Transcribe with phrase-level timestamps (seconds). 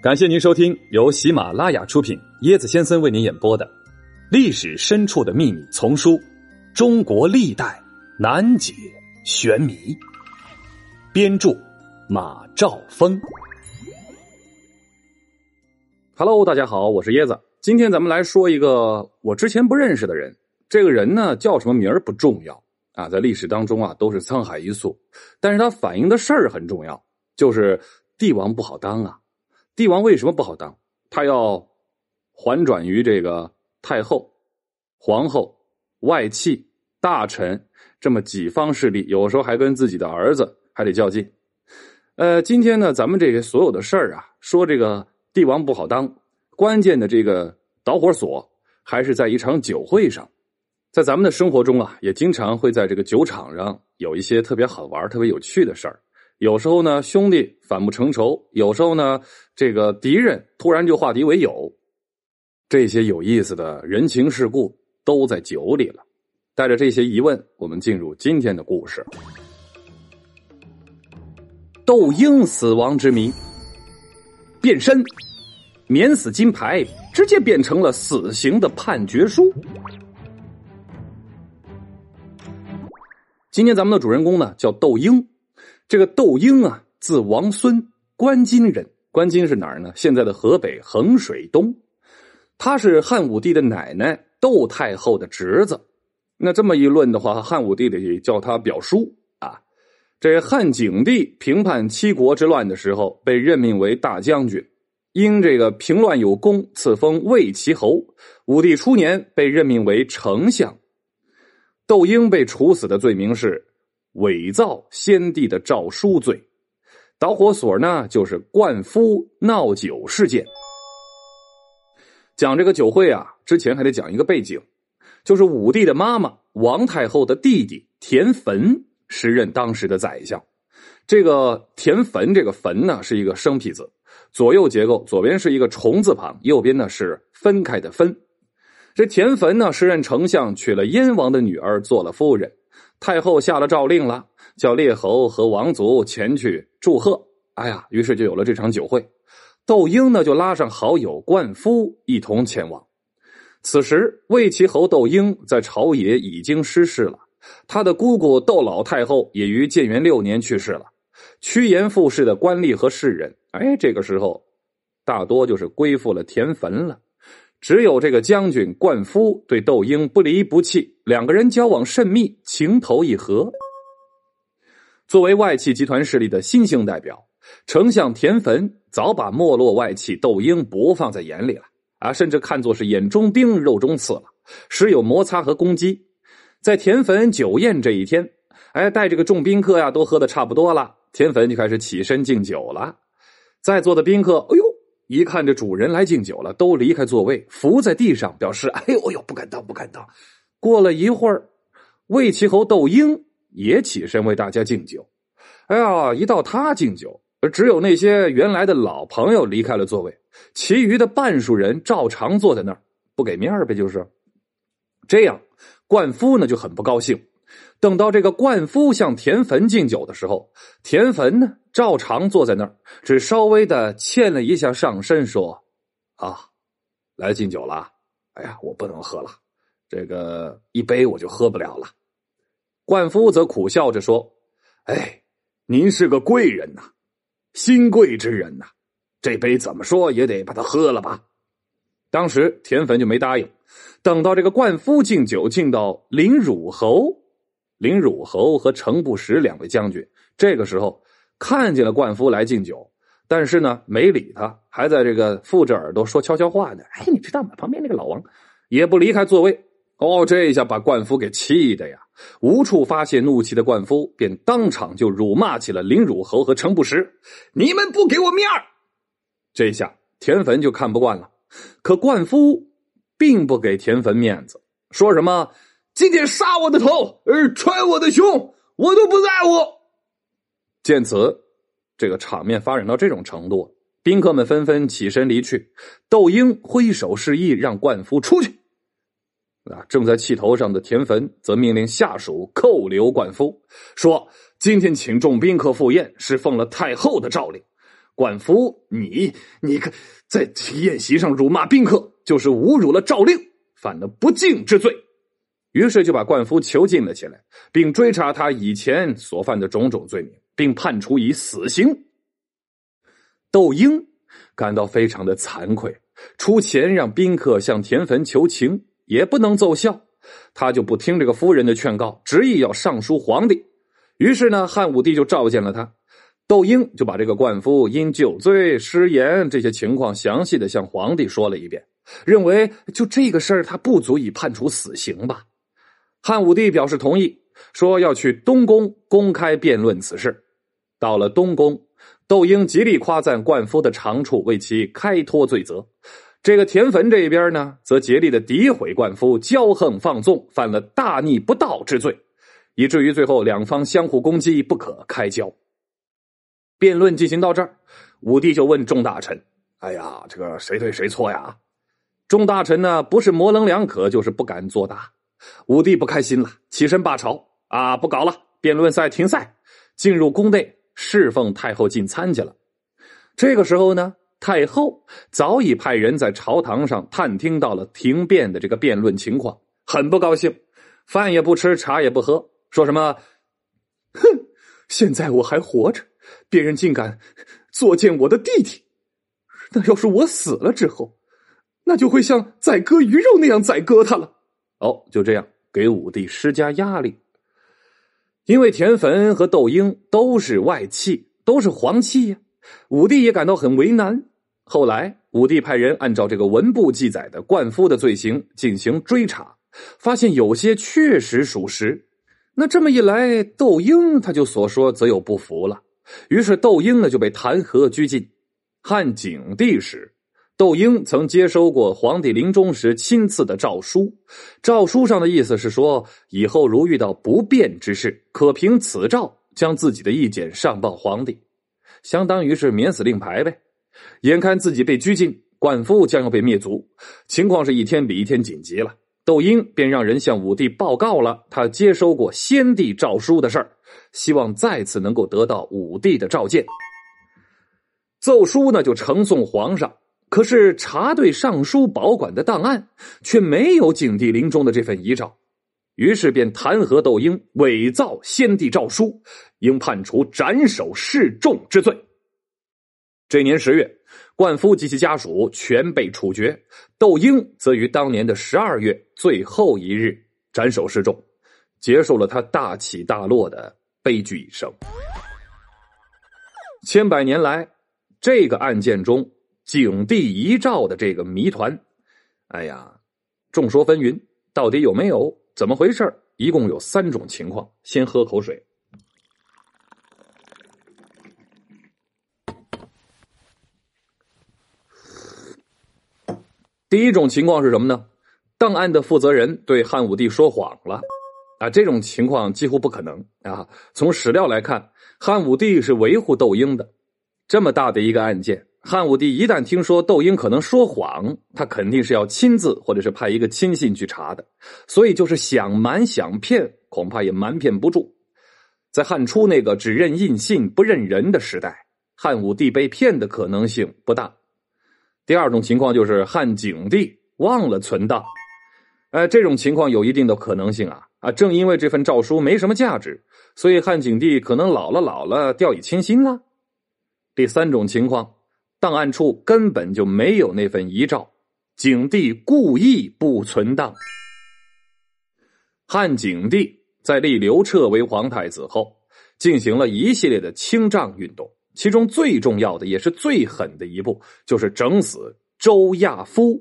[0.00, 3.66] 感谢您收听由喜马拉雅出品、椰子先生为您演播的
[4.30, 6.12] 《历史深处的秘密》丛书
[6.72, 7.82] 《中国历代
[8.16, 8.72] 难解
[9.24, 9.72] 玄谜》，
[11.12, 11.50] 编著
[12.08, 13.20] 马兆峰。
[16.14, 17.36] Hello，大家好，我是椰子。
[17.60, 20.32] 今天咱们来说一个我之前不认识的人。
[20.68, 22.62] 这个人呢，叫什么名儿不重要
[22.92, 24.96] 啊，在历史当中啊都是沧海一粟，
[25.40, 27.04] 但是他反映的事儿很重要，
[27.36, 27.80] 就是
[28.16, 29.18] 帝王不好当啊。
[29.78, 30.76] 帝王为什么不好当？
[31.08, 31.64] 他要
[32.32, 33.48] 还转于这个
[33.80, 34.28] 太后、
[34.98, 35.56] 皇后、
[36.00, 36.68] 外戚、
[37.00, 37.64] 大臣
[38.00, 41.32] 这么几方势力，有时候还跟自己的儿子还得较劲。
[42.16, 46.12] 呃，今天呢，咱们这些所有的事儿啊，说这个帝王不好当，
[46.56, 48.50] 关键的这个导火索
[48.82, 50.28] 还是在一场酒会上。
[50.90, 56.00] 在咱们的生活中啊，也经常会在这个酒场上有一些特别好玩、特别有趣的事儿。
[56.38, 59.20] 有时候呢，兄弟反目成仇；有时候呢，
[59.56, 61.72] 这个敌人突然就化敌为友。
[62.68, 66.04] 这些有意思的人情世故都在酒里了。
[66.54, 69.04] 带着这些疑问，我们进入今天的故事：
[71.84, 73.32] 窦婴死亡之谜。
[74.60, 75.02] 变身，
[75.88, 79.52] 免死金牌直接变成了死刑的判决书。
[83.50, 85.28] 今天咱们的主人公呢，叫窦婴。
[85.88, 88.86] 这个窦婴啊，字王孙，关津人。
[89.10, 89.90] 关津是哪儿呢？
[89.96, 91.74] 现在的河北衡水东。
[92.58, 95.80] 他是汉武帝的奶奶窦太后的侄子。
[96.36, 99.62] 那这么一论的话，汉武帝得叫他表叔啊。
[100.20, 104.62] 这汉景帝平叛七国之乱的时候，被任命为大将军，
[105.12, 108.04] 因这个平乱有功，赐封魏齐侯。
[108.44, 110.76] 武帝初年被任命为丞相。
[111.86, 113.67] 窦婴被处死的罪名是。
[114.18, 116.42] 伪造先帝的诏书罪，
[117.18, 120.44] 导火索呢就是灌夫闹酒事件。
[122.36, 124.60] 讲这个酒会啊，之前还得讲一个背景，
[125.24, 130.42] 就是武帝的妈妈王太后的弟弟田汾时任当时的宰相。
[131.06, 133.90] 这个田汾，这个汾呢是一个生僻字，
[134.32, 138.14] 左右结构，左边是一个虫字旁，右边呢是分开的分。
[138.94, 142.52] 这田汾呢时任丞相，娶了燕王的女儿做了夫人。
[143.00, 144.26] 太后下了诏令了，
[144.56, 147.20] 叫列侯和王族前去祝贺。
[147.54, 149.08] 哎呀，于是就有了这场酒会。
[149.66, 152.84] 窦婴呢，就拉上好友灌夫一同前往。
[153.62, 157.18] 此时，魏齐侯窦婴在朝野已经失势了，
[157.66, 160.86] 他的姑姑窦老太后也于建元六年去世了。
[161.40, 164.42] 趋炎附势的官吏和士人，哎，这个时候
[165.04, 166.98] 大多就是归附了田汾了。
[167.60, 173.50] 只有这个将军灌夫对窦婴不离不弃，两个人交往甚密，情投意合。
[175.06, 177.18] 作为外戚集团势力的新兴代表，
[177.66, 181.62] 丞相田汾早把没落外戚窦婴不放在眼里了
[182.00, 184.24] 啊，甚至看作是眼中钉、肉中刺了，
[184.68, 185.98] 时有摩擦和攻击。
[186.60, 188.28] 在田汾酒宴这一天，
[188.72, 192.94] 哎，带这个众宾客呀，都喝的差不多了，田汾就开始起身敬酒了。
[193.62, 194.64] 在座的宾客，哎呦！
[195.06, 200.06] 一看这主人来敬酒了，都离开座位，伏在地上，表示：“哎呦呦，不敢当，不敢当。”
[200.60, 201.48] 过了一会儿，
[202.08, 205.08] 魏齐侯窦婴也起身为大家敬酒。
[205.66, 207.20] 哎呀，一到他敬酒，
[207.52, 210.18] 只有那些原来的老朋友离开了座位，
[210.54, 212.82] 其余的半数人照常坐在那儿，
[213.14, 214.06] 不给面呗，就是
[215.06, 215.40] 这样。
[215.86, 217.24] 灌夫呢就很不高兴。
[217.80, 220.50] 等到这个灌夫向田汾敬酒的时候，
[220.82, 225.64] 田汾呢照常坐在那儿，只稍微的欠了一下上身，说
[226.16, 226.38] ：“啊，
[227.16, 227.90] 来敬酒了。
[228.34, 229.30] 哎呀，我不能喝了，
[229.88, 231.88] 这个一杯我就喝不了了。”
[232.84, 234.32] 冠夫则苦笑着说
[234.84, 235.22] ：“哎，
[235.66, 236.82] 您是个贵人呐，
[237.52, 238.66] 新贵之人呐，
[239.20, 241.24] 这杯怎么说也得把它喝了吧。”
[242.10, 243.50] 当时田汾就没答应。
[244.02, 247.14] 等到这个冠夫敬酒敬到林汝侯。
[247.76, 251.00] 林汝侯和程不识两位将军，这个时候
[251.38, 252.90] 看见了冠夫来敬酒，
[253.28, 256.82] 但是呢没理他，还在这个附着耳朵说悄悄话呢。
[256.94, 257.50] 哎，你知道吗？
[257.56, 258.20] 旁边那个老王
[258.68, 259.67] 也不离开座位。
[259.98, 261.98] 哦，这一下把冠夫给气的呀，
[262.40, 267.18] 无处发泄怒气的冠夫便当场就辱骂起了林汝侯和程不识
[267.52, 268.62] ：“你们不给我面儿！”
[269.52, 271.30] 这下田汾就看不惯了，
[271.82, 272.68] 可冠夫
[273.16, 274.62] 并不给田汾面子，
[274.92, 275.50] 说什么。
[275.94, 279.50] 今天杀我的头，而穿我的胸，我都不在乎。
[280.84, 281.40] 见此，
[281.96, 283.74] 这个场面发展到这种程度，
[284.04, 285.72] 宾客们纷纷起身离去。
[286.08, 288.57] 窦婴挥手示意让冠夫出去。
[289.72, 293.62] 啊，正在气头上的田汾则命令下属扣留冠夫，
[293.96, 294.28] 说
[294.58, 297.62] ：“今天请众宾客赴宴，是奉了太后的诏令。
[298.14, 299.92] 管夫，你你可
[300.26, 303.38] 在宴席上辱骂宾客，就是侮辱了诏令，
[303.76, 304.92] 犯了不敬之罪。
[305.72, 312.06] 于是就把冠夫囚禁了起来，并追查他以前所犯的种种罪名，并判处以死刑。
[313.52, 314.08] 窦婴
[314.56, 315.94] 感到非常的惭愧，
[316.38, 320.02] 出钱让宾客向田汾求情，也不能奏效，
[320.54, 323.64] 他就不听这个夫人的劝告，执意要上书皇帝。
[324.18, 325.94] 于是呢，汉武帝就召见了他，
[326.46, 331.82] 窦婴就把这个灌夫因酒醉失言这些情况详细的向皇帝说了一遍，
[332.24, 335.44] 认为就这个事儿他不足以判处死刑吧。
[336.22, 337.40] 汉武帝表示同意，
[337.72, 340.44] 说要去东宫公开辩论此事。
[340.98, 341.80] 到了东宫，
[342.26, 345.86] 窦婴极力夸赞灌夫的长处，为其开脱罪责。
[346.42, 352.18] 这个田汾这一边呢，则竭力的诋毁冠夫骄横放纵，犯了大逆不道之罪，
[352.74, 355.52] 以至于最后两方相互攻击，不可开交。
[356.78, 357.76] 辩论进行到这儿，
[358.20, 359.42] 武帝就问众大臣
[359.80, 361.56] ：“哎呀，这个谁对谁错呀？”
[362.28, 365.10] 众大臣呢，不是模棱两可，就是不敢作答。
[365.66, 367.96] 武帝不开心了，起身罢朝啊！
[367.96, 369.56] 不搞了，辩论赛停赛，
[369.96, 372.54] 进入宫内侍奉太后进餐去了。
[373.36, 380.60] 这个时候呢，太后早已派人在朝堂上探听到了停辩的这个辩论情况，很不高兴，
[381.06, 383.16] 饭也不吃，茶也不喝，说什么
[384.14, 384.22] ：“哼，
[384.88, 386.02] 现在我还活着，
[386.48, 387.18] 别人竟敢
[387.72, 388.84] 作践我的弟弟，
[389.72, 391.18] 那要是我死了之后，
[391.84, 394.36] 那就会像宰割鱼肉那样宰割他了。”
[394.78, 397.18] 哦，就这样给武帝施加压力，
[398.44, 402.36] 因为田汾和窦婴都是外戚，都是皇戚呀，
[402.88, 404.24] 武帝也感到很为难。
[404.64, 409.56] 后来，武帝派人按照这个文部记载的灌夫的罪行进行追查，
[409.98, 412.06] 发现有些确实属实。
[412.54, 415.80] 那这么一来，窦婴他就所说则有不服了，
[416.28, 418.28] 于是窦婴呢就被弹劾拘禁。
[418.82, 420.14] 汉景帝时。
[420.56, 424.12] 窦婴曾接收过皇帝临终时亲赐的诏书，
[424.60, 431.38] 诏书上的意思是说，以后如遇到不便之事，可凭此诏将自己的意见上报皇帝，
[432.02, 433.58] 相当于是免死令牌呗。
[434.22, 436.88] 眼看自己被拘禁，管夫将要被灭族，
[437.26, 438.94] 情况是一天比一天紧急了。
[439.24, 443.70] 窦婴便让人向武帝报告了他接收过先帝诏书的事儿，
[444.12, 446.64] 希望再次能够得到武帝的召见。
[448.20, 449.94] 奏书呢，就呈送皇上。
[450.30, 452.88] 可是查对尚书保管的档案，
[453.22, 455.38] 却没有景帝临终的这份遗诏，
[455.94, 459.22] 于是便弹劾窦婴伪造先帝诏书，
[459.58, 461.96] 应判处斩首示众之罪。
[463.28, 463.90] 这年十月，
[464.36, 466.58] 冠夫及其家属全被处决，
[466.98, 470.18] 窦婴则于当年的十二月最后一日
[470.52, 471.24] 斩首示众，
[471.80, 474.72] 结束了他大起大落的悲剧一生。
[476.86, 477.68] 千百年来，
[478.20, 479.30] 这个案件中。
[479.64, 481.78] 景帝遗诏的这个谜团，
[482.46, 482.98] 哎呀，
[483.52, 484.18] 众说纷纭，
[484.54, 485.30] 到底有没有？
[485.54, 486.10] 怎么回事？
[486.36, 487.70] 一共有三种情况。
[487.82, 488.64] 先喝口水。
[496.90, 498.06] 第一种情况是什么呢？
[498.56, 501.00] 档案的负责人对汉武帝说谎了
[501.60, 501.68] 啊！
[501.68, 503.68] 这种情况几乎不可能啊！
[503.92, 504.90] 从史料来看，
[505.20, 506.90] 汉武帝是维护窦婴的，
[507.46, 508.66] 这么大的一个案件。
[508.80, 514.46] 汉武帝一旦听说窦婴可能说谎，他肯定是要亲自或者是派一个亲信去查的，
[514.86, 518.16] 所以就是想瞒想骗，恐怕也瞒骗不住。
[518.90, 521.86] 在汉初那个只认印信不认人的时代，
[522.16, 524.37] 汉武帝被骗的可能性不大。
[525.28, 528.24] 第二种情况就是汉景帝忘了存档，
[529.10, 531.30] 呃，这种情况有一定的可能性啊啊！
[531.30, 533.22] 正因为这份诏书没什么价值，
[533.54, 536.40] 所以汉景帝可能老了老了掉以轻心了。
[537.34, 538.34] 第三种情况。
[538.80, 541.28] 档案处根本就没有那份遗诏，
[541.76, 543.92] 景帝故意不存档。
[545.84, 548.96] 汉景帝在立刘彻为皇太子后，
[549.36, 556.60] 进行了一系列的清账运动，其中最重要的也是最狠的一步，就是整死周亚夫。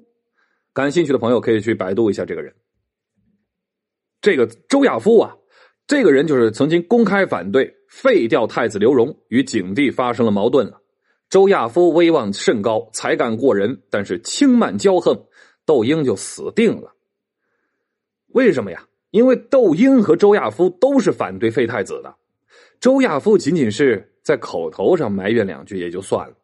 [0.72, 2.54] 感兴趣的朋友可以去百度一下这个人。
[4.22, 5.36] 这个周亚夫啊，
[5.88, 10.80] 这个人就是曾经公开反对废掉太子刘荣，与景帝发生了矛盾了。
[11.32, 15.20] 周亚夫威望甚高，才干过人，但是轻慢骄横，
[15.66, 16.94] 窦婴就死定了。
[18.28, 18.88] 为什么呀？
[19.10, 22.16] 因为窦婴和周亚夫都是反对废太子的。
[22.80, 26.36] 周亚夫仅仅是在口头上埋怨两句也就算了，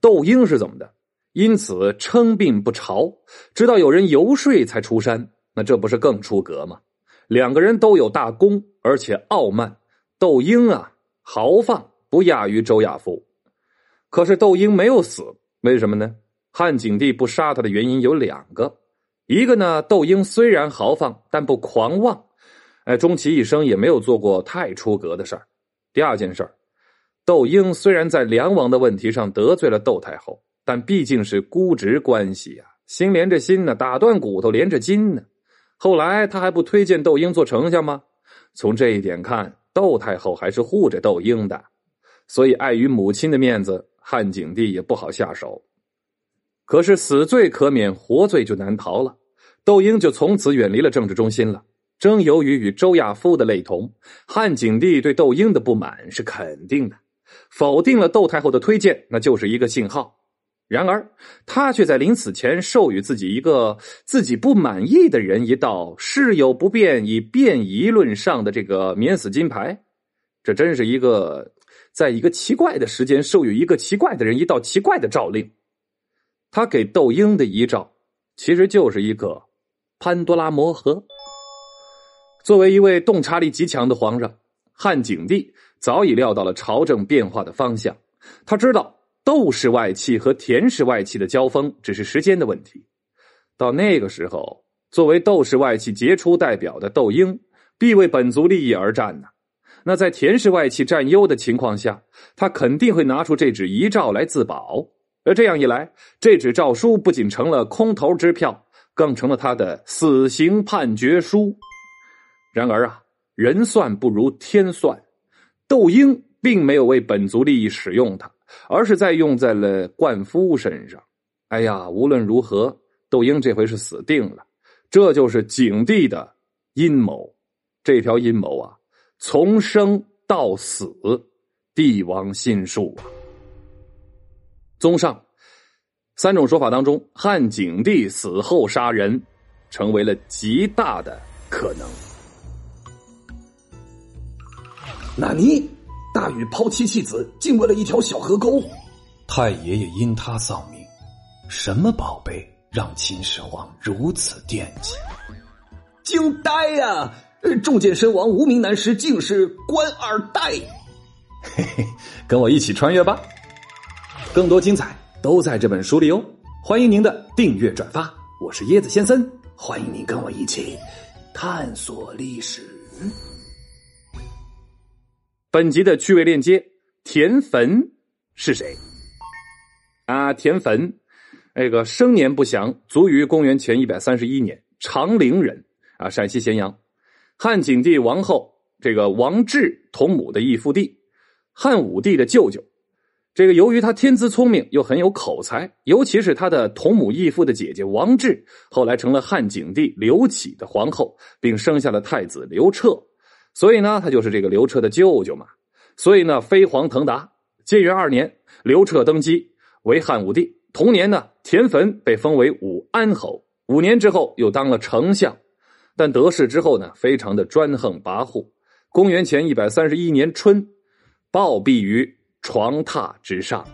[0.00, 0.88] 窦婴是怎么的？
[1.32, 3.12] 因此称病不朝，
[3.52, 5.28] 直到有人游说才出山。
[5.52, 6.78] 那这不是更出格吗？
[7.26, 9.76] 两个人都有大功，而且傲慢。
[10.20, 13.20] 窦婴啊，豪放不亚于周亚夫。
[14.08, 15.24] 可是窦婴没有死，
[15.62, 16.14] 为什么呢？
[16.52, 18.78] 汉景帝不杀他的原因有两个，
[19.26, 22.24] 一个呢，窦婴虽然豪放，但不狂妄，
[22.84, 25.42] 哎，终其一生也没有做过太出格的事儿。
[25.92, 26.54] 第二件事儿，
[27.24, 35.22] 窦婴虽然在梁王的问题上得罪了窦太后，但毕竟是姑侄关系呀，心连着心呢，打断骨头连着筋呢。
[35.76, 38.02] 后来他还不推荐窦婴做丞相吗？
[38.54, 41.64] 从这一点看，窦太后还是护着窦婴的，
[42.26, 45.62] 所以碍于母亲的面子，汉景帝也不好下手。
[46.64, 49.16] 可是死罪可免，活罪就难逃了。
[49.64, 51.62] 窦婴就从此远离了政治中心了。
[51.98, 53.92] 正由于与周亚夫的类同，
[54.26, 56.96] 汉景帝对窦婴的不满是肯定的，
[57.50, 60.18] 否定了窦太后的推荐，那就是一个信号。
[60.68, 61.10] 然而，
[61.44, 69.84] 他却在临死前授予自己一个自己不满意的人一道“事有不便，以便宜论上”的这个免死金牌。
[70.42, 71.52] 这真是一个
[71.92, 75.52] 在一个奇怪的时间授予一个奇怪的人一道奇怪的诏令。
[76.50, 77.92] 他给窦婴的遗诏，
[78.36, 79.42] 其实就是一个
[79.98, 81.04] 潘多拉魔盒。
[82.42, 84.38] 作为一位洞察力极强的皇上，
[84.72, 87.94] 汉景帝早已料到了朝政变化的方向。
[88.46, 92.86] 他知道窦氏外戚和田氏外戚的交锋只是时间的问题。
[93.58, 97.40] 到那个时候，作为窦氏外戚杰出代表的窦婴，
[97.78, 99.26] 必为本族利益而战呢。
[99.84, 102.00] 那在田氏外戚占优的情况下，
[102.36, 104.86] 他肯定会拿出这纸遗诏来自保。
[105.24, 111.56] 而这样一来，这纸诏书不仅成了空头支票，更成了他的死刑判决书。
[112.52, 113.02] 然而啊，
[113.34, 115.00] 人算不如天算，
[115.72, 118.30] 窦婴并没有为本族利益使用它，
[118.68, 121.02] 而是在用在了灌夫身上。
[121.48, 124.44] 哎呀，无论如何，窦婴这回是死定了。
[124.90, 126.30] 这就是景帝的
[126.74, 127.34] 阴谋，
[127.82, 128.76] 这条阴谋啊，
[129.16, 130.94] 从生到死，
[131.74, 133.08] 帝王心术啊。
[134.78, 135.24] 综上，
[136.16, 139.22] 三种说法当中，汉景帝死后杀人，
[139.70, 142.11] 成为了极大的可能。
[145.16, 145.68] 纳尼？
[146.14, 148.62] 大禹抛妻弃子，竟为了一条小河沟。
[149.26, 150.80] 太爷爷因他丧命，
[151.48, 154.94] 什么宝贝让秦始皇如此惦记？
[156.02, 157.12] 惊呆呀！
[157.62, 160.52] 中箭身亡无名男尸，竟是官二代。
[161.56, 161.86] 嘿嘿，
[162.26, 163.20] 跟我一起穿越吧。
[164.32, 166.22] 更多精彩都在这本书里哦！
[166.62, 169.26] 欢迎您的订阅转发，我是椰子先生，
[169.56, 170.78] 欢迎您跟我一起
[171.34, 172.62] 探索历史。
[175.52, 176.64] 本集的趣味链接：
[177.04, 177.90] 田汾
[178.34, 178.74] 是谁？
[180.06, 180.94] 啊，田汾，
[181.54, 185.62] 那个生年不详，卒于公元前一百三十一年，长陵人
[185.98, 186.78] 啊，陕西咸阳，
[187.36, 190.96] 汉景帝王后这个王志同母的义父弟，
[191.52, 192.64] 汉武帝的舅舅。
[193.34, 202.98] 这个由于他天资聪明，又很有口才，尤其是他的同母异父的姐姐王志，后来成了汉景帝刘启的皇后，并生下了太子刘彻，
[203.54, 205.46] 所以呢，他就是这个刘彻的舅舅嘛。
[205.96, 207.32] 所以呢，飞黄腾达。
[207.64, 210.56] 建元二年，刘彻登基为汉武帝。
[210.72, 213.44] 同年呢，田汾被封为武安侯。
[213.66, 215.36] 五年之后，又当了丞相。
[215.96, 218.48] 但得势之后呢，非常的专横跋扈。
[218.88, 220.66] 公元前一百三十一年春，
[221.30, 222.18] 暴毙于。
[222.44, 223.64] 床榻之上。